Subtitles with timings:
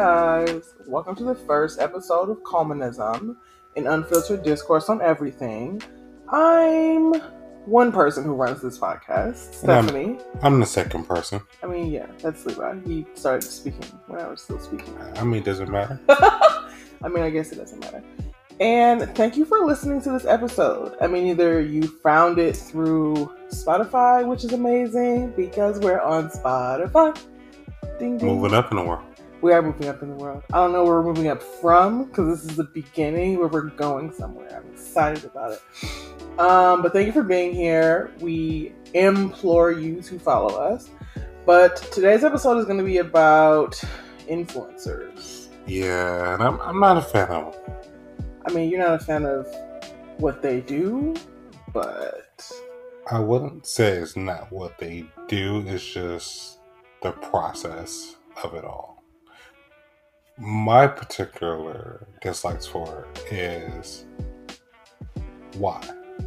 [0.00, 3.38] guys, welcome to the first episode of Communism,
[3.76, 5.80] an unfiltered discourse on everything.
[6.28, 7.14] I'm
[7.64, 10.18] one person who runs this podcast, And I'm- Stephanie.
[10.42, 11.40] I'm the second person.
[11.62, 12.80] I mean, yeah, that's Levi.
[12.84, 14.94] He started speaking when I was still speaking.
[15.16, 15.98] I mean, it doesn't matter.
[16.10, 18.02] I mean, I guess it doesn't matter.
[18.60, 20.94] And thank you for listening to this episode.
[21.00, 27.18] I mean, either you found it through Spotify, which is amazing because we're on Spotify.
[27.98, 28.26] Ding ding.
[28.28, 29.05] Moving up in the world.
[29.42, 30.42] We are moving up in the world.
[30.52, 33.70] I don't know where we're moving up from because this is the beginning where we're
[33.70, 34.62] going somewhere.
[34.64, 36.40] I'm excited about it.
[36.40, 38.12] Um, but thank you for being here.
[38.20, 40.90] We implore you to follow us.
[41.44, 43.80] But today's episode is going to be about
[44.28, 45.48] influencers.
[45.66, 47.74] Yeah, and I'm, I'm not a fan of them.
[48.46, 49.46] I mean, you're not a fan of
[50.18, 51.14] what they do,
[51.72, 52.50] but
[53.10, 56.58] I wouldn't say it's not what they do, it's just
[57.02, 58.95] the process of it all.
[60.38, 64.04] My particular dislikes for is
[65.54, 65.80] why?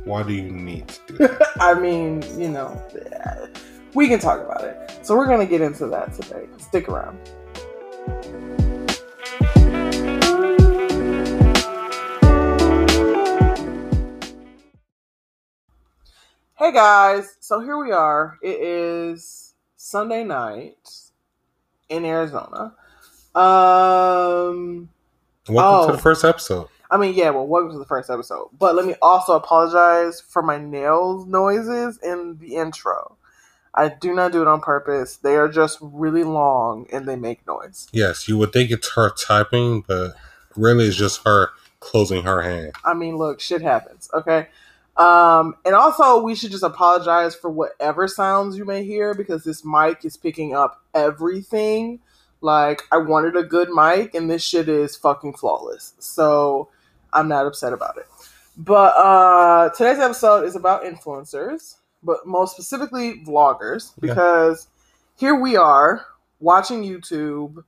[0.03, 1.47] Why do you need to do that?
[1.59, 2.83] I mean, you know,
[3.93, 5.05] we can talk about it.
[5.05, 6.47] So we're going to get into that today.
[6.57, 7.19] Stick around.
[16.57, 18.39] Hey guys, so here we are.
[18.41, 20.89] It is Sunday night
[21.89, 22.73] in Arizona.
[23.39, 24.89] Um
[25.47, 25.95] Welcome to Oh.
[25.95, 26.67] the first episode.
[26.91, 28.49] I mean, yeah, well, welcome to the first episode.
[28.57, 33.15] But let me also apologize for my nails noises in the intro.
[33.73, 35.17] I do not do it on purpose.
[35.17, 37.87] They are just really long and they make noise.
[37.91, 40.13] Yes, you would think it's her typing, but
[40.55, 42.73] really it's just her closing her hand.
[42.83, 44.47] I mean, look, shit happens, okay?
[44.97, 49.63] Um, and also, we should just apologize for whatever sounds you may hear because this
[49.63, 51.99] mic is picking up everything.
[52.41, 55.93] Like, I wanted a good mic, and this shit is fucking flawless.
[55.99, 56.69] So,
[57.11, 58.05] I'm not upset about it.
[58.57, 64.13] But uh, today's episode is about influencers, but most specifically vloggers, Yeah.
[64.13, 64.67] because
[65.15, 66.05] here we are
[66.39, 67.63] watching YouTube,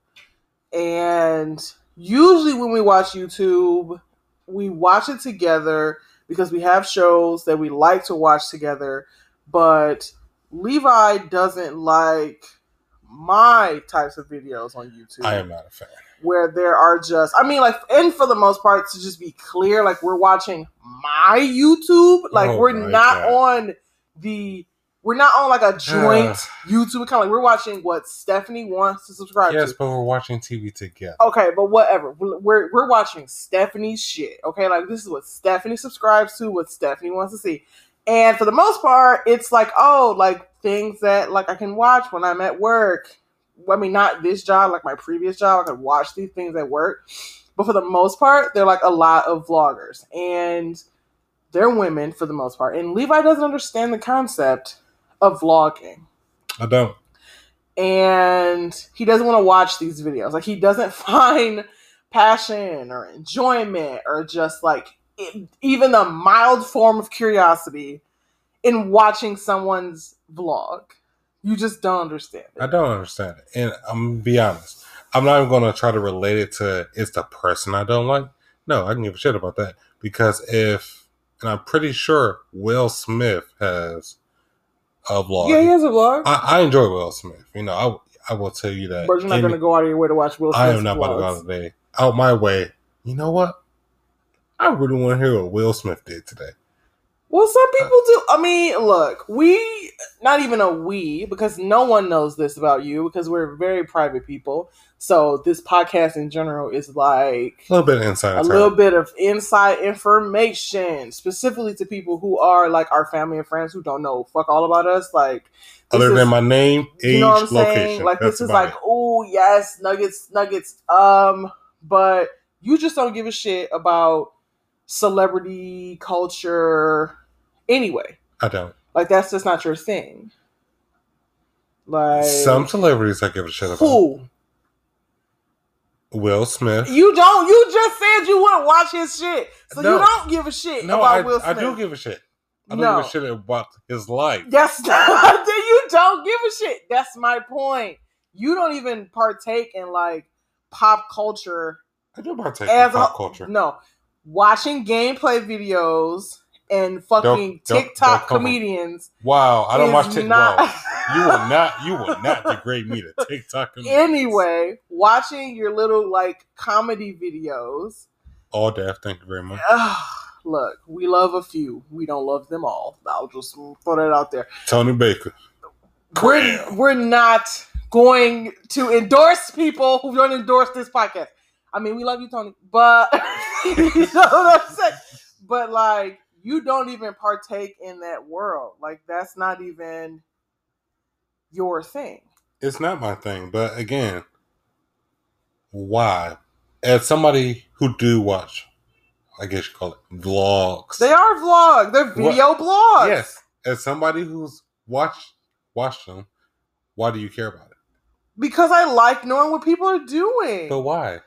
[0.72, 1.62] and
[1.96, 4.00] usually when we watch YouTube,
[4.46, 9.06] we watch it together because we have shows that we like to watch together,
[9.50, 10.10] but
[10.50, 12.44] Levi doesn't like
[13.12, 15.88] my types of videos on YouTube I am not a fan.
[16.22, 19.32] where there are just I mean like and for the most part to just be
[19.32, 20.66] clear like we're watching
[21.02, 23.32] my YouTube like Oh we're not God.
[23.68, 23.74] on
[24.16, 24.66] the
[25.04, 26.36] we're not on like a joint.
[26.64, 29.76] YouTube account like we're watching what Stephanie wants to subscribe Yes, to.
[29.78, 31.16] but we're watching TV together.
[31.22, 32.12] Okay, but whatever.
[32.12, 34.38] We're, we're we're watching Stephanie's shit.
[34.44, 37.64] Okay, like this is what Stephanie subscribes to, what Stephanie wants to see,
[38.06, 42.06] and for the most part, it's like oh, like things that like I can watch
[42.10, 43.16] when I'm at work.
[43.70, 45.62] I mean, not this job, like my previous job.
[45.62, 47.08] I could watch these things at work,
[47.56, 50.82] but for the most part, they're like a lot of vloggers, and
[51.52, 52.76] they're women for the most part.
[52.76, 54.76] And Levi doesn't understand the concept
[55.20, 56.06] of vlogging
[56.58, 56.96] I don't.
[57.76, 60.32] and he doesn't want to watch these videos.
[60.32, 61.64] Like he doesn't find
[62.10, 64.88] passion or enjoyment or just like
[65.60, 68.00] even the mild form of curiosity
[68.62, 70.82] in watching someone's vlog.
[71.42, 73.58] You just don't understand I don't understand it.
[73.58, 74.84] And I'm gonna be honest.
[75.14, 78.26] I'm not even gonna try to relate it to it's the person I don't like.
[78.66, 79.74] No, I can give a shit about that.
[80.00, 81.06] Because if
[81.40, 84.16] and I'm pretty sure Will Smith has
[85.10, 85.50] a vlog.
[85.50, 87.44] Yeah, he has a vlog, I, I enjoy Will Smith.
[87.54, 89.08] You know, I I will tell you that.
[89.08, 90.72] but you're not going to go out of your way to watch Will Smith's I
[90.72, 91.66] am not about to go vlogs.
[91.66, 91.72] out.
[91.98, 92.70] Out my way.
[93.04, 93.61] You know what?
[94.62, 96.50] I really want to hear what Will Smith did today.
[97.28, 98.22] Well, some people do.
[98.28, 99.90] I mean, look, we,
[100.22, 104.26] not even a we, because no one knows this about you because we're very private
[104.26, 104.70] people.
[104.98, 108.92] So this podcast in general is like A little bit of inside a little bit
[108.94, 114.02] of inside information, specifically to people who are like our family and friends who don't
[114.02, 115.12] know fuck all about us.
[115.14, 115.50] Like,
[115.90, 117.74] Other is- than my name, age, you know what I'm location.
[117.74, 118.04] saying?
[118.04, 120.82] Like, That's this is like, oh yes, nuggets, nuggets.
[120.88, 121.50] Um,
[121.82, 122.28] but
[122.60, 124.28] you just don't give a shit about
[124.86, 127.16] celebrity culture
[127.68, 128.18] anyway.
[128.40, 128.74] I don't.
[128.94, 130.30] Like, that's just not your thing.
[131.86, 133.78] Like, Some celebrities I give a shit about.
[133.78, 134.20] who
[136.12, 136.88] Will Smith.
[136.90, 137.48] you don't.
[137.48, 139.94] You just said you wouldn't watch his shit, so No.
[139.98, 141.56] you don't give a shit no, about I, Will Smith.
[141.56, 142.20] I do give a shit.
[142.70, 142.96] I don't No.
[142.98, 144.44] give a shit about his life.
[144.48, 145.46] That's not.
[145.46, 146.82] you don't give a shit.
[146.90, 147.96] That's my point.
[148.34, 150.26] You don't even partake in like
[150.70, 151.78] pop culture
[152.16, 153.46] I do partake as in pop a culture.
[153.48, 153.78] No,
[154.24, 156.38] watching gameplay videos
[156.70, 158.42] and fucking Don't- don't- TikTok don't come on.
[158.44, 159.10] comedians.
[159.22, 160.28] Wow, I don't watch TikTok.
[160.28, 160.74] not-.
[161.14, 161.74] You will not.
[161.84, 163.74] You will not degrade me to TikTok.
[163.74, 163.98] comedians.
[163.98, 168.06] anyway, watching your little like comedy videos.
[168.52, 168.98] all deaf.
[169.02, 169.60] Thank you very much.
[170.44, 171.82] look, we love a few.
[171.90, 172.96] We don't love them all.
[173.06, 174.46] I'll just throw that out there.
[174.66, 175.34] Tony Baker.
[176.22, 177.48] We're we're not
[177.90, 181.28] going to endorse people who don't endorse this podcast.
[181.74, 183.08] I mean, we love you, Tony, but
[183.76, 184.92] you know what I'm saying.
[185.46, 188.74] But like, you don't even partake in that world.
[188.80, 190.22] Like, that's not even
[191.50, 192.22] your thing.
[192.60, 194.24] It's not my thing, but again,
[195.70, 196.36] why?
[196.82, 198.66] As somebody who do watch,
[199.40, 200.98] I guess you call it vlogs.
[200.98, 201.92] They are vlogs.
[201.92, 203.08] They're video blogs.
[203.08, 203.42] Yes.
[203.64, 205.32] As somebody who's watched
[205.74, 206.26] watched them,
[206.94, 207.76] why do you care about it?
[208.38, 210.68] Because I like knowing what people are doing.
[210.68, 211.20] But why?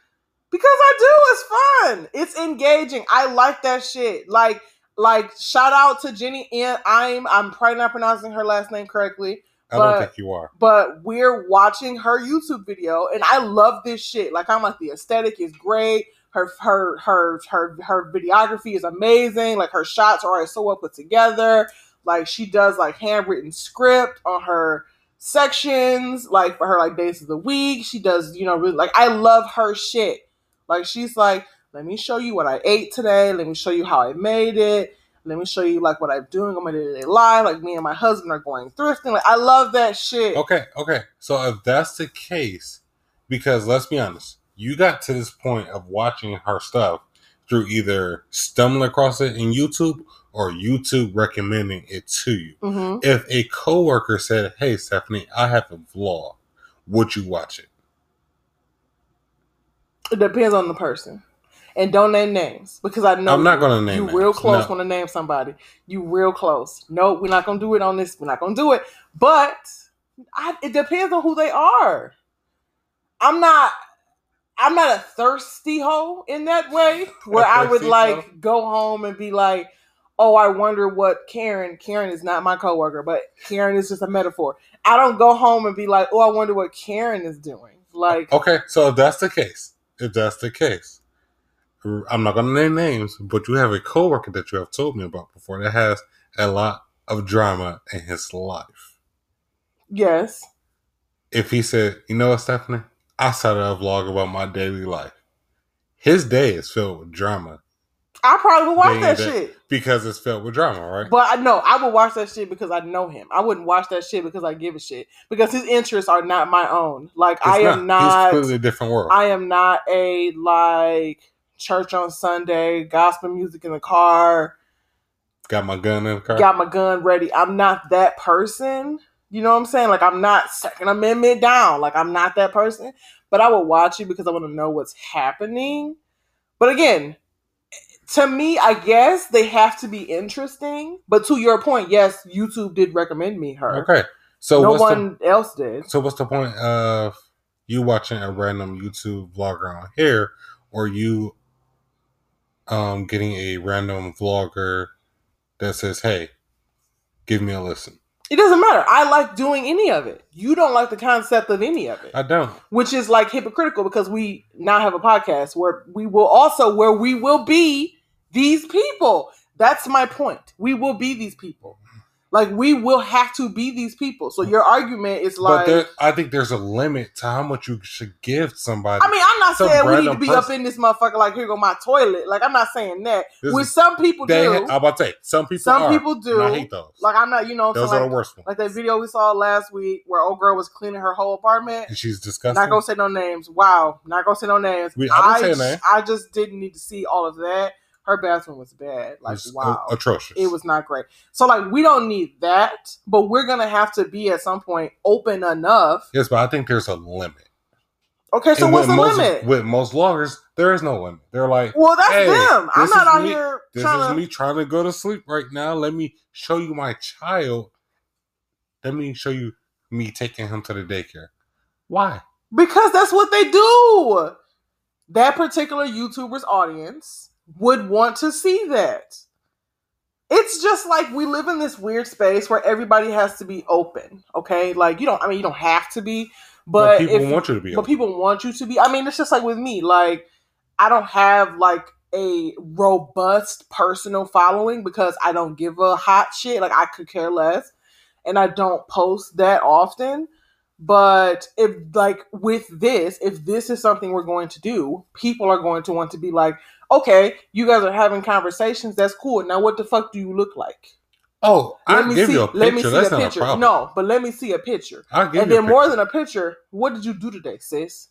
[0.55, 1.11] Because I do.
[1.31, 2.09] It's fun.
[2.13, 3.05] It's engaging.
[3.09, 4.29] I like that shit.
[4.29, 4.61] Like,
[4.97, 9.41] like shout out to Jenny and I'm I'm probably not pronouncing her last name correctly,
[9.69, 10.51] I But- don't think you are.
[10.57, 14.31] but we're watching her YouTube video and I love this shit.
[14.31, 16.05] Like I'm like the aesthetic is great.
[16.29, 19.57] Her her her her her videography is amazing.
[19.57, 21.67] Like her shots are so well put together.
[22.05, 24.85] Like she does like handwritten script on her
[25.17, 27.85] sections, like for her like days of the week.
[27.85, 30.21] She does, you know, really like I love her shit.
[30.67, 33.33] Like she's like, let me show you what I ate today.
[33.33, 34.95] Let me show you how I made it.
[35.25, 37.45] Let me show you like what I'm doing on my day-to-day life.
[37.45, 39.13] Like me and my husband are going thrifting.
[39.13, 40.37] Like I love that shit.
[40.37, 41.01] Okay, okay.
[41.19, 42.81] So if that's the case,
[43.27, 47.01] because let's be honest, you got to this point of watching her stuff
[47.49, 49.99] through either stumbling across it in YouTube
[50.31, 52.55] or YouTube recommending it to you.
[52.61, 56.35] hmm If a coworker said, "Hey, Stephanie, I have a vlog,"
[56.87, 57.67] would you watch it?
[60.11, 61.23] It depends on the person.
[61.77, 64.17] And don't name names because I know I'm not gonna name you names.
[64.17, 64.69] real close No.
[64.69, 65.55] want to name somebody.
[65.87, 66.85] You real close.
[66.89, 68.17] No, we're not gonna do it on this.
[68.17, 68.83] We're not gonna do it.
[69.13, 69.57] But
[70.33, 72.13] I, it depends on who they are.
[73.19, 73.73] I'm not.
[74.57, 78.31] I'm not a thirsty hoe in that way where I would like hoe?
[78.39, 79.67] go home and be like,
[80.17, 84.07] "Oh, I wonder what Karen." Karen is not my coworker, but Karen is just a
[84.07, 84.55] metaphor.
[84.85, 88.31] I don't go home and be like, "Oh, I wonder what Karen is doing." Like,
[88.31, 91.01] Okay, so if that's the case, if that's the case,
[92.09, 95.03] I'm not gonna name names, but you have a coworker that you have told me
[95.05, 96.01] about before that has
[96.37, 98.97] a lot of drama in his life.
[99.89, 100.43] yes,
[101.31, 102.83] If he said, "You know what, Stephanie,
[103.19, 105.13] I started a vlog about my daily life,"
[105.95, 107.61] his day is filled with drama
[108.25, 109.57] I probably would watch that that- shit.
[109.69, 111.09] because it's filled with drama, right?
[111.09, 113.27] But I know I would watch that shit because I know him.
[113.31, 116.49] I wouldn't watch that shit because I give a shit because his interests are not
[116.49, 117.11] my own.
[117.15, 118.31] Like It's I am He's not.
[118.31, 119.09] completely different world.
[119.13, 121.21] I am not a like
[121.57, 124.55] church on Sunday, gospel music in the car,
[125.47, 126.37] Got my gun in the car.
[126.39, 127.31] got my gun ready.
[127.33, 128.97] I'm not that person.
[129.29, 129.89] You know what I'm saying?
[129.89, 131.81] Like I'm not Second Amendment down.
[131.81, 132.91] Like I'm not that person.
[133.29, 135.95] But I will watch you because I want to know what's happening.
[136.57, 137.15] But again,
[138.13, 140.99] to me, I guess they have to be interesting.
[141.07, 143.81] But to your point, yes, YouTube did recommend me her.
[143.83, 144.03] okay,
[144.39, 145.89] so no one else did.
[145.89, 147.15] so what's the point of
[147.67, 150.31] you watching a random YouTube vlogger on here,
[150.71, 151.35] or you
[152.67, 154.87] um getting a random vlogger
[155.59, 156.29] that says, "Hey,
[157.25, 157.99] give me a listen"?
[158.29, 158.83] It doesn't matter.
[158.87, 160.23] I like doing any of it.
[160.31, 162.09] You don't like the concept of any of it.
[162.15, 162.49] I don't.
[162.71, 166.91] which is like hypocritical because we now have a podcast where we will also where
[166.91, 167.94] we will be
[168.35, 169.31] these people.
[169.57, 170.53] That's my point.
[170.57, 171.79] We will be these people.
[172.35, 174.29] Like we will have to be these people.
[174.29, 177.79] So your argument is like there, I think there's a limit to how much you
[177.81, 179.01] should give somebody.
[179.01, 181.35] I mean, I'm not Some saying we need to be up in this motherfucker like
[181.35, 182.27] here go my toilet.
[182.27, 183.27] Like I'm not saying that.
[183.41, 184.65] This Which is- some people they, do.
[184.65, 185.63] I'm about to say some people.
[185.63, 186.41] Some are, people do.
[186.41, 186.91] I hate those.
[186.99, 188.47] like I'm not, you know, so those are like, the worst ones.
[188.47, 191.85] like that video we saw last week where old girl was cleaning her whole apartment.
[191.87, 192.61] and she's disgusting.
[192.61, 193.49] Not gonna say no names.
[193.49, 194.93] Wow, not gonna say no names.
[194.97, 195.79] We- I I, say.
[195.89, 197.75] I just didn't need to see all of that.
[198.05, 199.17] Her bathroom was bad.
[199.21, 200.37] Like It's wow, atrocious.
[200.37, 201.05] it was not great.
[201.31, 204.93] So like we don't need that, but we're gonna have to be at some point
[205.03, 206.09] open enough.
[206.13, 207.49] Yes, but I think there's a limit.
[208.33, 209.45] Okay, so And what's the most, limit?
[209.45, 211.21] With most vloggers, there is no limit.
[211.31, 212.69] They're like, well, that's hey, them.
[212.75, 214.13] I'm not out me- here This trying is to.
[214.15, 215.73] me trying to go to sleep right now.
[215.73, 217.71] Let me show you my child.
[218.83, 219.53] Let me show you
[219.89, 221.27] me taking him to the daycare.
[221.87, 222.21] Why?
[222.53, 224.31] Because that's what they do.
[225.09, 229.17] That particular YouTuber's audience would want to see that.
[230.29, 234.23] It's just like we live in this weird space where everybody has to be open.
[234.35, 235.21] Okay, like you don't.
[235.21, 236.31] I mean, you don't have to be,
[236.65, 237.75] But, but, people if, want you to be.
[237.75, 237.91] but open.
[237.91, 238.79] people want you to be.
[238.79, 239.81] I mean, it's just like with me.
[239.81, 240.25] Like
[240.79, 246.61] I don't have like a robust personal following because I don't give a hot shit.
[246.61, 247.71] Like I could care less,
[248.25, 250.27] and I don't post that often.
[250.79, 255.61] But if like with this, if this is something we're going to do, people are
[255.61, 256.57] going to want to be like,
[256.91, 258.95] okay, you guys are having conversations.
[258.95, 259.45] That's cool.
[259.45, 260.87] Now, what the fuck do you look like?
[261.43, 262.33] Oh, Let I'll me give see.
[262.33, 262.59] you a picture.
[262.59, 263.41] Let me see That's a picture.
[263.41, 263.57] a.
[263.57, 265.05] No, but let me see a picture.
[265.11, 268.09] I'll give And then more than a picture, what did you do today, sis?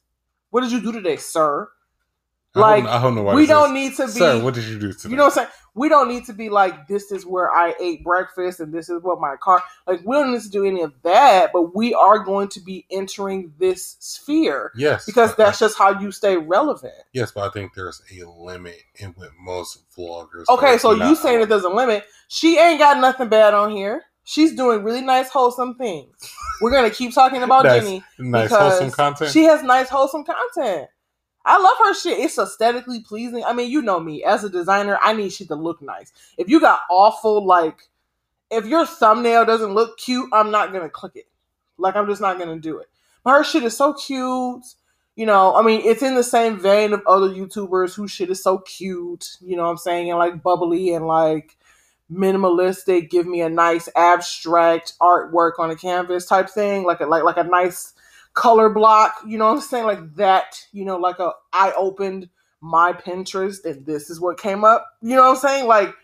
[0.51, 1.69] What did you do today, sir?
[2.55, 4.19] Like, I don't know why we don't is- need to be.
[4.19, 5.11] Sir, what did you do today?
[5.11, 5.49] you know what I'm saying?
[5.77, 9.03] We don't need to be like, this is where I ate breakfast and this is
[9.03, 9.61] what my car.
[9.89, 12.87] Like, we don't need to do any of that, but we are going to be
[12.93, 16.95] entering this sphere yes, because that's just how you stay relevant.
[17.13, 20.45] yes, but I think there's a limit in with most vloggers.
[20.49, 22.05] Okay, so you saying that there's a limit.
[22.29, 24.05] She ain't got nothing bad on here.
[24.27, 26.15] She's doing really nice, wholesome things.
[26.63, 28.05] We're gonna keep talking about That's Jenny.
[28.19, 29.33] nice because wholesome content.
[29.33, 30.89] She has nice, wholesome content.
[31.45, 32.19] I love her shit.
[32.19, 33.45] It's aesthetically pleasing.
[33.45, 34.99] I mean, you know me as a designer.
[35.03, 36.13] I need shit to look nice.
[36.39, 37.89] If you got awful, like,
[38.51, 41.27] if your thumbnail doesn't look cute, I'm not gonna click it.
[41.77, 42.89] Like, I'm just not gonna do it.
[43.25, 44.65] But her shit is so cute.
[45.17, 48.43] You know, I mean, it's in the same vein of other YouTubers whose shit is
[48.43, 49.37] so cute.
[49.41, 50.11] You know what I'm saying?
[50.11, 51.57] And like bubbly and like
[52.11, 53.11] minimalistic.
[53.11, 56.85] Give me a nice abstract artwork on a canvas type thing.
[56.85, 57.94] Like a like like a nice
[58.35, 59.87] color block, you know what I'm saying?
[59.87, 62.29] Like that, you know, like a I opened
[62.61, 64.87] my Pinterest and this is what came up.
[65.01, 65.67] You know what I'm saying?
[65.67, 65.95] Like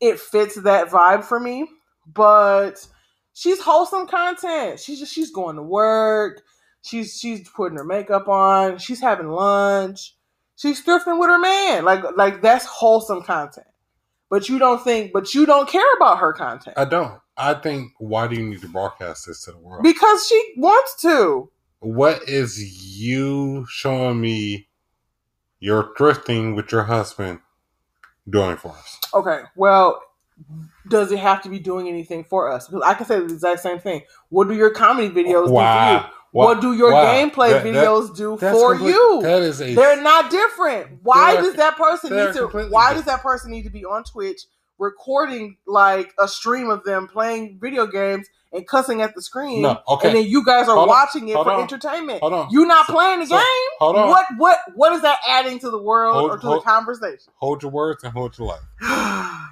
[0.00, 1.68] it fits that vibe for me.
[2.06, 2.86] But
[3.32, 4.80] she's wholesome content.
[4.80, 6.42] She's just she's going to work.
[6.82, 8.78] She's she's putting her makeup on.
[8.78, 10.14] She's having lunch.
[10.56, 11.84] She's thrifting with her man.
[11.84, 13.66] Like like that's wholesome content.
[14.30, 16.76] But you don't think but you don't care about her content.
[16.78, 17.20] I don't.
[17.36, 19.82] I think why do you need to broadcast this to the world?
[19.82, 21.50] Because she wants to.
[21.80, 24.68] What is you showing me
[25.60, 27.40] your thrifting with your husband
[28.28, 28.98] doing for us?
[29.14, 30.00] Okay, well,
[30.88, 32.68] does it have to be doing anything for us?
[32.68, 34.02] Because I can say the exact same thing.
[34.28, 35.54] What do your comedy videos do for you?
[35.54, 36.10] Wow.
[36.30, 37.04] What do your Wow.
[37.06, 39.20] gameplay That- that- videos do for complete- you?
[39.22, 41.00] That is a They're not different.
[41.02, 42.46] Why does that person need to?
[42.46, 42.96] Why different.
[42.96, 44.42] does that person need to be on Twitch
[44.78, 49.60] recording like a stream of them playing video games and cussing at the screen?
[49.62, 49.80] no.
[49.88, 50.08] Okay.
[50.08, 50.88] And then you guys are Hold on.
[50.88, 51.60] watching it Hold for on.
[51.62, 52.20] entertainment.
[52.20, 52.48] Hold on.
[52.50, 53.44] You not So- playing the so- game.
[53.80, 54.08] Hold on.
[54.08, 57.32] What what what is that adding to the world Hold- or to hold- the conversation?
[57.36, 58.60] Hold your words and hold your life.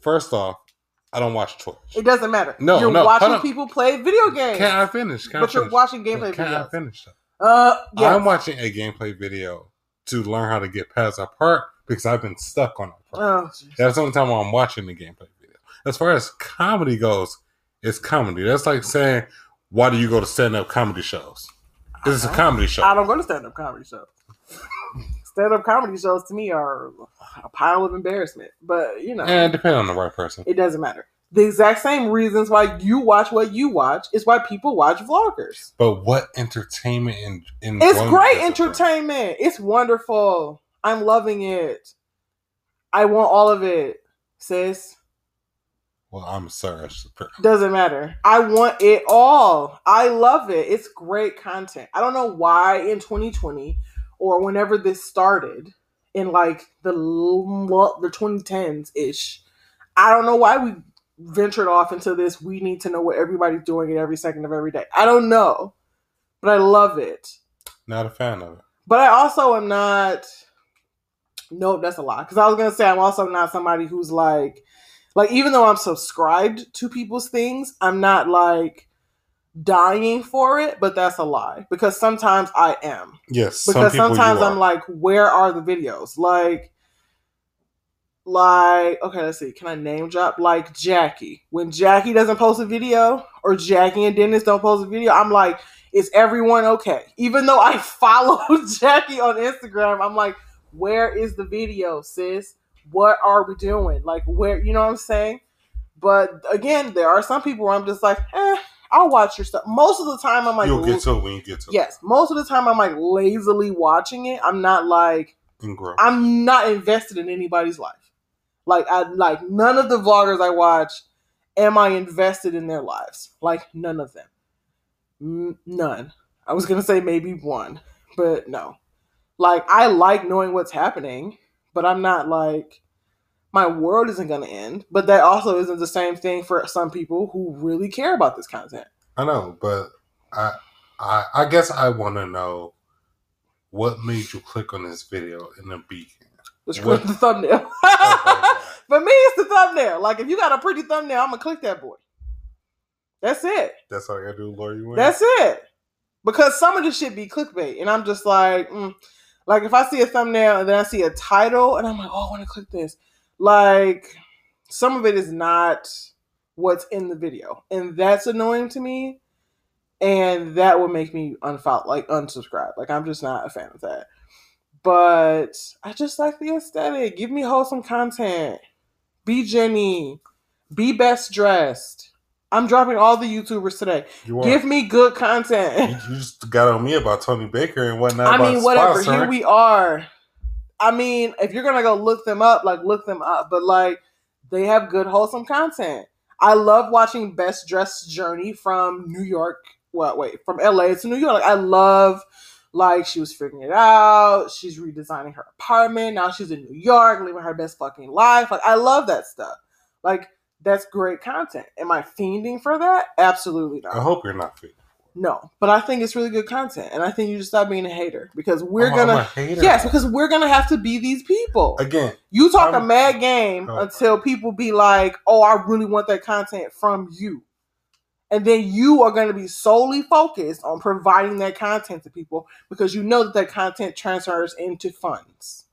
[0.00, 0.56] First off,
[1.12, 1.76] I don't watch Twitch.
[1.96, 2.56] It doesn't matter.
[2.60, 5.26] No, you're no, watching people play video games, Can I finish?
[5.26, 5.72] Can I but you're finish?
[5.72, 7.06] watching gameplay Can I finish?
[7.40, 8.14] Uh, yes.
[8.16, 9.70] I'm watching a gameplay video
[10.06, 13.14] to learn how to get past a part because I've been stuck on part.
[13.14, 13.50] Oh.
[13.78, 15.56] That's the only time I'm watching the gameplay video.
[15.86, 17.38] As far as comedy goes,
[17.82, 18.42] it's comedy.
[18.42, 19.24] That's like saying,
[19.70, 21.46] why do you go to stand up comedy shows?
[22.04, 22.36] This is a Uh-huh.
[22.36, 22.82] comedy show.
[22.82, 24.06] I don't go to stand up comedy shows.
[25.24, 26.90] stand up comedy shows to me are
[27.42, 30.44] a pile of embarrassment, but you know, And depending on the right person.
[30.46, 31.06] it doesn't matter.
[31.32, 35.72] The exact same reasons why you watch what you watch is why people watch vloggers.
[35.76, 39.36] But what entertainment and, and It's great it entertainment.
[39.40, 40.62] It's wonderful.
[40.86, 41.94] I'm loving it.
[42.92, 43.96] I want all of it,
[44.38, 44.94] sis.
[46.12, 46.88] Well, I'm sorry.
[47.42, 48.14] Doesn't matter.
[48.24, 49.80] I want it all.
[49.84, 50.68] I love it.
[50.68, 51.88] It's great content.
[51.92, 53.80] I don't know why in 2020
[54.20, 55.70] or whenever this started
[56.14, 59.42] in like the the 2010s ish.
[59.96, 60.74] I don't know why we
[61.18, 62.40] ventured off into this.
[62.40, 64.84] We need to know what everybody's doing at every second of every day.
[64.94, 65.74] I don't know,
[66.40, 67.38] but I love it.
[67.88, 68.64] Not a fan of it.
[68.86, 70.26] But I also am not.
[71.50, 72.22] Nope, that's a lie.
[72.22, 74.62] Because I was gonna say I'm also not somebody who's like,
[75.14, 78.88] like even though I'm subscribed to people's things, I'm not like
[79.62, 80.78] dying for it.
[80.80, 83.18] But that's a lie because sometimes I am.
[83.28, 83.66] Yes.
[83.66, 84.40] Because you sometimes.
[84.40, 86.18] I'm like, where are the videos?
[86.18, 86.72] Like,
[88.24, 89.52] like okay, let's see.
[89.52, 91.44] Can I name drop like Jackie?
[91.50, 95.30] When Jackie doesn't post a video, or Jackie and Dennis don't post a video, I'm
[95.30, 95.60] like,
[95.92, 97.04] is everyone okay?
[97.16, 98.40] Even though I follow
[98.78, 100.36] Jackie on Instagram, I'm like,
[100.72, 102.54] where is the video, sis?
[102.90, 104.02] What are we doing?
[104.04, 105.40] Like, where, you know what I'm saying?
[106.00, 108.56] But again, there are some people where I'm just like, eh,
[108.90, 109.64] I'll watch your stuff.
[109.66, 111.98] Most of the time, I'm like, You'll get to it when you get to yes.
[112.02, 114.40] Most of the time, I'm like lazily watching it.
[114.42, 115.96] I'm not like, it.
[115.98, 117.94] I'm not invested in anybody's life.
[118.66, 120.92] Like, I like none of the vloggers I watch.
[121.56, 123.30] Am I invested in their lives?
[123.40, 125.58] Like, none of them.
[125.66, 126.12] None.
[126.46, 127.80] I was gonna say maybe one,
[128.16, 128.76] but no.
[129.38, 131.38] Like, I like knowing what's happening,
[131.74, 132.80] but I'm not like
[133.52, 134.84] my world isn't gonna end.
[134.90, 138.46] But that also isn't the same thing for some people who really care about this
[138.46, 138.86] content.
[139.16, 139.88] I know, but
[140.32, 140.52] I,
[141.00, 142.74] I, I guess I want to know
[143.70, 146.12] what made you click on this video in the beginning.
[146.66, 147.58] The screen, the thumbnail.
[148.88, 150.00] For me, it's the thumbnail.
[150.00, 151.96] Like if you got a pretty thumbnail, I'm gonna click that boy.
[153.20, 153.72] That's it.
[153.88, 154.96] That's all I gotta do, lure you in.
[154.96, 155.62] That's it.
[156.24, 158.94] Because some of this shit be clickbait, and I'm just like, mm.
[159.46, 162.10] Like if I see a thumbnail and then I see a title, and I'm like,
[162.12, 162.96] oh, I want to click this.
[163.38, 164.06] Like
[164.68, 165.88] some of it is not
[166.56, 169.20] what's in the video, and that's annoying to me.
[169.98, 172.72] And that would make me unfollow, like unsubscribe.
[172.76, 174.08] Like I'm just not a fan of that.
[174.82, 177.16] But I just like the aesthetic.
[177.16, 178.60] Give me wholesome content.
[179.24, 180.20] Be Jenny.
[180.72, 182.12] Be best dressed.
[182.52, 184.06] I'm dropping all the YouTubers today.
[184.24, 185.90] Give me good content.
[185.90, 188.40] You, you, just got on me about Tony Baker and whatnot.
[188.40, 189.02] I mean, whatever.
[189.02, 190.06] Here we are.
[190.78, 193.48] I mean, if you're gonna go look them up, like look them up.
[193.50, 194.00] But like,
[194.50, 196.06] they have good, wholesome content.
[196.40, 199.64] I love watching Best Dressed Journey from New York.
[199.90, 200.16] What?
[200.16, 201.34] Wait, from LA to New York.
[201.34, 202.22] Like, I love.
[202.72, 204.50] Like she was figuring it out.
[204.50, 206.14] She's redesigning her apartment.
[206.14, 208.50] Now she's in New York, living her best fucking life.
[208.50, 209.56] Like I love that stuff.
[210.02, 210.28] Like
[210.62, 211.66] that's great content.
[211.78, 213.06] Am I fiending for that?
[213.18, 213.96] Absolutely not.
[213.96, 214.72] I hope you're not fiending.
[215.18, 217.86] No, but I think it's really good content, and I think you just stop being
[217.86, 219.28] a hater because we're I'm, gonna.
[219.34, 222.12] I'm yes, because we're gonna have to be these people again.
[222.30, 226.06] You talk I'm, a mad game oh, until people be like, "Oh, I really want
[226.08, 227.42] that content from you,"
[228.30, 232.46] and then you are going to be solely focused on providing that content to people
[232.68, 235.65] because you know that that content transfers into funds.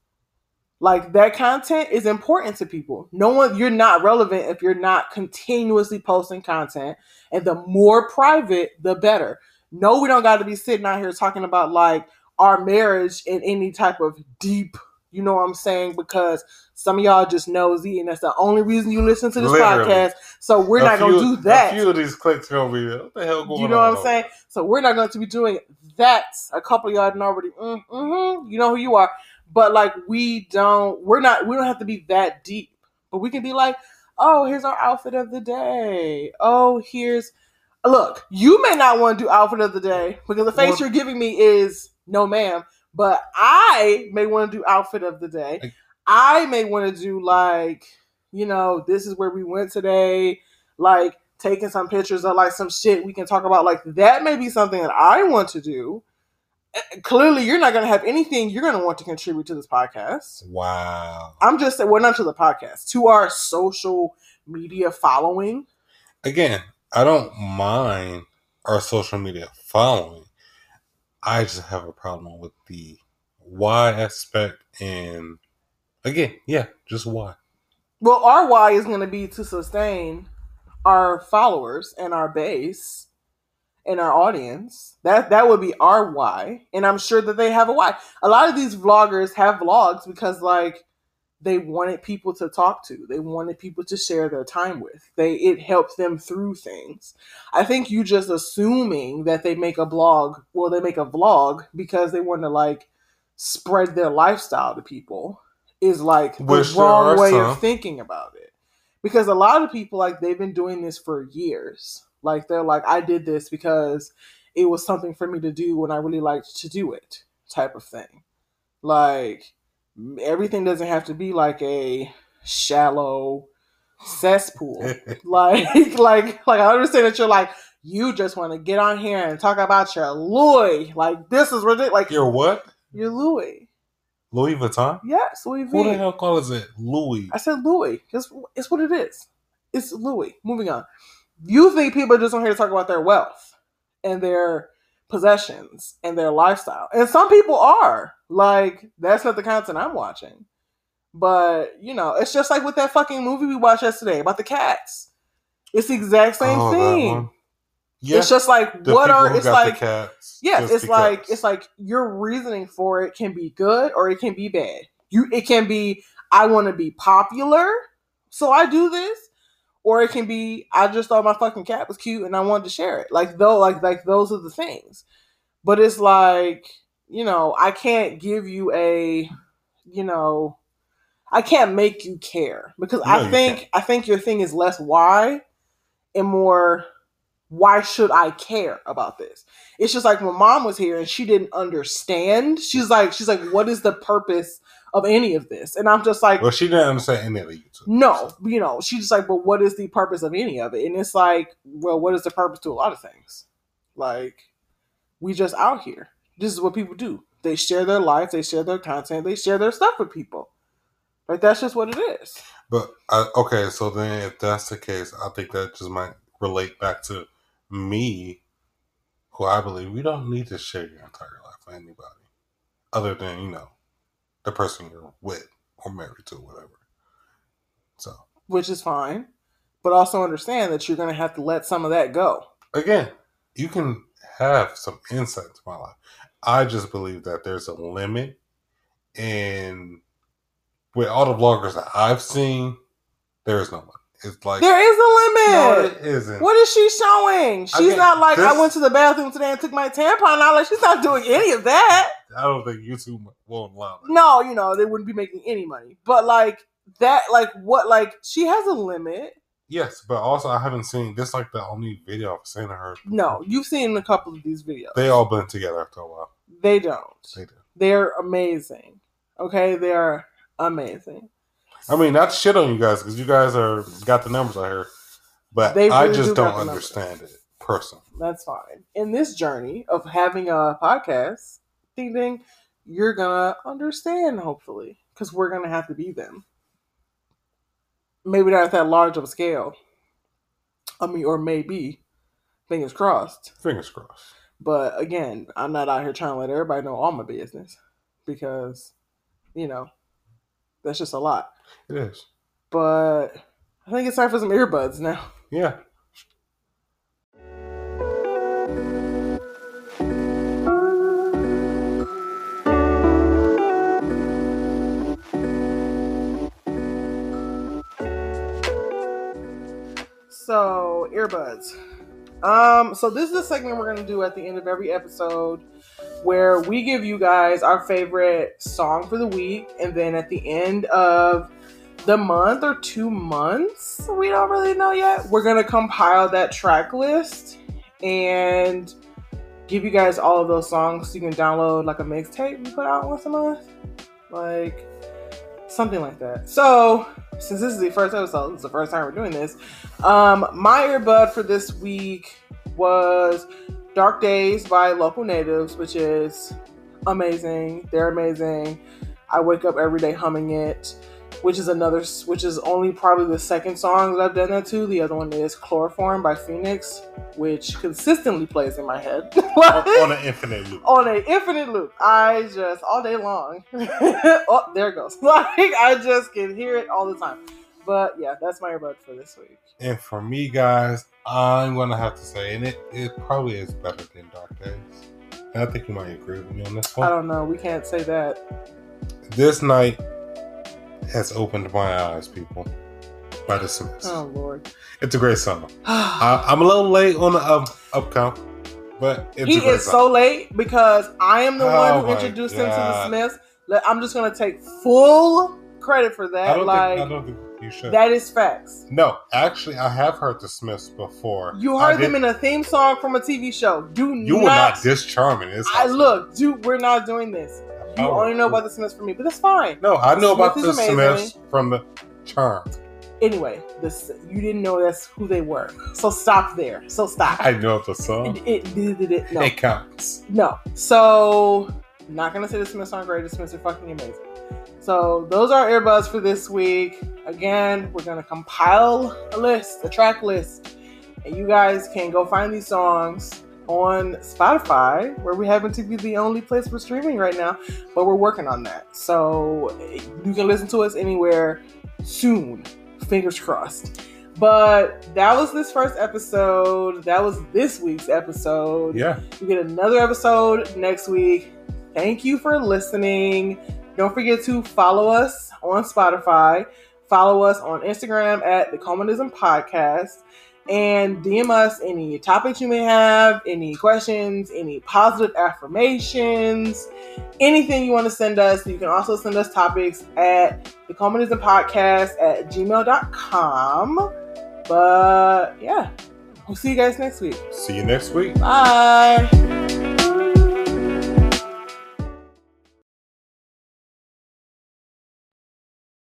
[0.83, 3.07] Like that content is important to people.
[3.13, 6.97] No one, you're not relevant if you're not continuously posting content.
[7.31, 9.39] And the more private, the better.
[9.71, 12.05] No, we don't got to be sitting out here talking about like
[12.37, 14.75] our marriage in any type of deep,
[15.09, 15.95] you know what I'm saying?
[15.95, 19.51] Because some of y'all just nosy, and that's the only reason you listen to this
[19.51, 19.85] Literally.
[19.85, 20.11] podcast.
[20.41, 21.71] So we're a not few, gonna do that.
[21.71, 23.61] A few of these clicks gonna be what the hell going on?
[23.61, 24.25] You know what I'm saying?
[24.49, 25.59] So we're not going to be doing
[25.95, 26.25] that.
[26.51, 29.09] A couple of y'all already, mm, mm-hmm, you know who you are
[29.53, 32.71] but like we don't we're not we don't have to be that deep.
[33.11, 33.75] But we can be like
[34.17, 36.31] oh here's our outfit of the day.
[36.39, 37.31] Oh here's
[37.85, 40.79] look you may not want to do outfit of the day because the face well,
[40.79, 42.63] you're giving me is no ma'am.
[42.95, 45.73] But i may want to do outfit of the day.
[46.05, 47.85] I may want to do like
[48.31, 50.39] you know this is where we went today.
[50.77, 53.65] Like taking some pictures of like some shit we can talk about.
[53.65, 56.03] Like that may be something that i want to do
[57.03, 59.67] clearly you're not going to have anything you're going to want to contribute to this
[59.67, 60.47] podcast.
[60.47, 61.33] Wow.
[61.41, 64.15] I'm just saying, well, not to the podcast, to our social
[64.47, 65.67] media following.
[66.23, 68.23] Again, I don't mind
[68.65, 70.25] our social media following.
[71.21, 72.97] I just have a problem with the
[73.37, 75.37] why aspect and
[76.03, 77.35] again, yeah, just why.
[77.99, 80.27] Well, our why is going to be to sustain
[80.85, 83.07] our followers and our base
[83.85, 84.97] in our audience.
[85.03, 87.95] That that would be our why, and I'm sure that they have a why.
[88.21, 90.83] A lot of these vloggers have vlogs because like
[91.41, 93.05] they wanted people to talk to.
[93.09, 95.09] They wanted people to share their time with.
[95.15, 97.13] They it helps them through things.
[97.53, 101.67] I think you just assuming that they make a blog, well they make a vlog
[101.75, 102.89] because they want to like
[103.35, 105.41] spread their lifestyle to people
[105.81, 107.41] is like the wrong way some.
[107.41, 108.53] of thinking about it.
[109.01, 112.87] Because a lot of people like they've been doing this for years like they're like,
[112.87, 114.13] I did this because
[114.55, 117.75] it was something for me to do when I really liked to do it, type
[117.75, 118.23] of thing.
[118.81, 119.53] Like
[120.21, 122.11] everything doesn't have to be like a
[122.43, 123.47] shallow
[124.03, 124.93] cesspool.
[125.23, 127.49] like like like I understand that you're like
[127.83, 130.93] you just want to get on here and talk about your Louis.
[130.95, 131.93] Like this is ridiculous.
[131.93, 132.65] Like your what?
[132.91, 133.69] Your Louis.
[134.31, 134.99] Louis Vuitton?
[135.05, 135.69] Yes, Louis V.
[135.77, 137.29] What the hell calls it Louis?
[137.31, 138.01] I said Louis.
[138.11, 139.27] It's, it's what it is.
[139.71, 140.33] It's Louis.
[140.43, 140.85] Moving on
[141.45, 143.55] you think people are just on here to talk about their wealth
[144.03, 144.69] and their
[145.09, 146.89] possessions and their lifestyle.
[146.93, 148.13] And some people are.
[148.29, 150.45] Like, that's not the content I'm watching.
[151.13, 154.43] But, you know, it's just like with that fucking movie we watched yesterday about the
[154.43, 155.11] cats.
[155.73, 157.29] It's the exact same oh, thing.
[158.01, 159.79] Yeah, it's just like what are it's like
[160.41, 164.33] Yeah, it's like it's like your reasoning for it can be good or it can
[164.33, 164.81] be bad.
[165.09, 167.71] You it can be I want to be popular,
[168.29, 169.17] so I do this,
[169.83, 172.65] or it can be I just thought my fucking cat was cute and I wanted
[172.65, 173.07] to share it.
[173.11, 175.05] Like though, like like those are the things.
[175.63, 176.67] But it's like
[177.09, 179.29] you know I can't give you a
[179.85, 180.57] you know
[181.31, 184.79] I can't make you care because no, I think I think your thing is less
[184.79, 185.41] why
[186.15, 186.85] and more
[187.49, 189.45] why should I care about this?
[189.77, 192.59] It's just like my mom was here and she didn't understand.
[192.59, 194.59] She's like, she's like, what is the purpose
[194.93, 195.75] of any of this.
[195.75, 197.59] And I'm just like, well, she didn't understand any of it.
[197.87, 200.85] No, you know, she's just like, but what is the purpose of any of it?
[200.85, 203.45] And it's like, well, what is the purpose to a lot of things?
[203.95, 204.39] Like,
[205.19, 206.09] we just out here.
[206.37, 207.23] This is what people do.
[207.41, 210.49] They share their life, they share their content, they share their stuff with people.
[211.27, 212.41] Like that's just what it is.
[212.69, 216.79] But I, okay, so then if that's the case, I think that just might relate
[216.79, 217.25] back to
[217.69, 218.41] me,
[219.31, 222.27] who I believe we don't need to share your entire life with anybody,
[222.91, 223.69] other than you know
[224.43, 226.79] the person you're with or married to, whatever.
[227.97, 228.11] So
[228.47, 229.27] which is fine,
[229.83, 232.45] but also understand that you're going to have to let some of that go.
[232.73, 233.09] again,
[233.55, 234.03] you can
[234.37, 235.95] have some insight to my life.
[236.41, 238.39] I just believe that there's a limit,
[239.15, 240.01] and
[240.95, 242.77] with all the vloggers that I've seen,
[243.45, 243.93] there is no limit.
[244.25, 245.01] It's like There is a
[245.51, 246.01] no, limit.
[246.01, 246.41] it isn't.
[246.41, 247.65] What is she showing?
[247.67, 250.55] She's not like I went to the bathroom today and took my tampon out.
[250.55, 252.09] Like she's not doing any of that.
[252.37, 254.11] I don't think YouTube won't allow that.
[254.11, 255.97] No, you know they wouldn't be making any money.
[256.05, 256.59] But like
[256.99, 257.87] that, like what?
[257.87, 259.33] Like she has a limit.
[259.69, 261.33] Yes, but also I haven't seen this.
[261.33, 262.95] Like the only video I've seen of her.
[263.05, 264.93] No, you've seen a couple of these videos.
[264.95, 266.31] They all blend together after a while.
[266.61, 267.03] They don't.
[267.35, 267.51] They do.
[267.75, 268.99] They're amazing.
[269.39, 270.25] Okay, they are
[270.59, 271.29] amazing.
[271.89, 274.65] I mean, not shit on you guys because you guys are got the numbers out
[274.71, 274.87] here,
[275.51, 276.67] but They I just do numbers.
[276.67, 278.03] understand it personally.
[278.19, 278.83] That's fine.
[278.95, 281.59] In this journey of having a podcast,
[281.97, 282.43] ding ding,
[282.85, 286.45] you're gonna understand hopefully because we're gonna have to be them.
[288.25, 289.73] Maybe not at that large of a scale.
[291.01, 291.99] I mean, or maybe.
[292.69, 293.51] Fingers crossed.
[293.61, 294.23] Fingers crossed.
[294.61, 297.75] But again, I'm not out here trying to let everybody know all my business
[298.25, 298.93] because,
[299.53, 299.87] you know,
[300.83, 301.51] that's just a lot.
[301.89, 302.25] It is.
[302.69, 303.29] But
[303.87, 305.31] I think it's time for some earbuds now.
[305.51, 305.77] Yeah.
[320.29, 321.77] So, earbuds.
[322.43, 325.61] Um, so this is a segment we're gonna do at the end of every episode
[326.23, 330.41] where we give you guys our favorite song for the week, and then at the
[330.49, 331.51] end of
[332.05, 335.25] the month or two months, we don't really know yet.
[335.27, 337.59] We're gonna compile that track list
[338.01, 338.93] and
[339.67, 342.71] give you guys all of those songs so you can download like a mixtape we
[342.71, 343.69] put out once a month.
[344.29, 344.85] Like
[345.67, 346.49] something like that.
[346.49, 347.07] So
[347.39, 349.57] since this is the first episode, is the first time we're doing this.
[350.03, 352.35] Um, my earbud for this week
[352.75, 353.47] was
[353.95, 356.53] Dark Days by Local Natives, which is
[357.05, 357.87] amazing.
[357.91, 358.79] They're amazing.
[359.29, 360.95] I wake up every day humming it,
[361.43, 364.87] which is another, which is only probably the second song that I've done that to.
[364.87, 367.03] The other one is Chloroform by Phoenix,
[367.35, 369.31] which consistently plays in my head.
[369.57, 370.81] on an infinite loop.
[370.87, 371.93] on an infinite loop.
[371.99, 373.63] I just all day long.
[373.73, 375.17] oh, there it goes.
[375.21, 377.39] Like I just can hear it all the time.
[377.85, 379.57] But yeah, that's my earbud for this week.
[379.79, 384.05] And for me, guys, I'm gonna have to say, and it, it probably is better
[384.13, 384.75] than Dark Days.
[385.53, 387.07] And I think you might agree with me on this point.
[387.07, 387.43] I don't know.
[387.43, 388.39] We can't say that.
[389.31, 389.99] This night
[391.11, 392.67] has opened my eyes, people.
[393.47, 394.07] By the Smiths.
[394.07, 394.69] Oh Lord.
[395.01, 395.69] It's a great song.
[395.85, 398.39] I, I'm a little late on the up, up count,
[399.01, 399.91] but it's he is song.
[399.91, 403.37] so late because I am the Oh one who introduced him to the Smiths.
[403.85, 406.63] I'm just gonna take full credit for that.
[406.65, 407.91] Like think, I don't think you should.
[407.93, 408.85] that is facts.
[408.91, 411.53] no, actually, I have heard the Smiths before.
[411.57, 413.83] You I heard them did- in a theme song from a TV show.
[413.93, 414.43] Do You not.
[414.43, 415.49] were not this charming.
[415.49, 416.65] It's I look, dude.
[416.65, 417.61] We're not doing this.
[417.97, 418.19] You Oh.
[418.21, 419.77] only know about the Smiths for me, but that's fine.
[419.81, 420.93] No, I know about the amazing.
[420.95, 421.83] Smiths from the
[422.25, 422.63] Charm.
[423.21, 426.83] Anyway, this you didn't know that's who they were, so stop there.
[426.87, 427.37] So stop.
[427.45, 428.35] I know the song.
[428.45, 430.23] It, it, it, it- no, It counts.
[430.29, 430.57] no.
[430.73, 431.73] So
[432.09, 433.23] not gonna say the Smiths aren't great.
[433.23, 434.15] The Smiths are fucking amazing.
[434.83, 437.01] So those are earbuds for this week.
[437.25, 440.75] Again, we're gonna compile a list, a track list,
[441.23, 445.95] and you guys can go find these songs on Spotify, where we happen to be
[445.95, 447.57] the only place we're streaming right now,
[447.95, 448.93] but we're working on that.
[448.93, 449.73] So
[450.25, 451.61] you can listen to us anywhere
[452.03, 452.65] soon.
[453.07, 454.01] Fingers crossed.
[454.37, 457.05] But that was this first episode.
[457.05, 458.97] That was this week's episode.
[458.97, 459.21] Yeah.
[459.39, 461.53] You get another episode next week.
[461.93, 463.59] Thank you for listening.
[463.95, 466.65] Don't forget to follow us on Spotify.
[467.07, 470.23] Follow us on Instagram at the Communism Podcast.
[470.69, 476.87] And DM us any topics you may have, any questions, any positive affirmations,
[477.41, 478.65] anything you want to send us.
[478.65, 483.95] You can also send us topics at the Communism Podcast at gmail.com.
[484.69, 485.89] But yeah,
[486.47, 487.35] we'll see you guys next week.
[487.51, 488.39] See you next week.
[488.39, 489.92] Bye.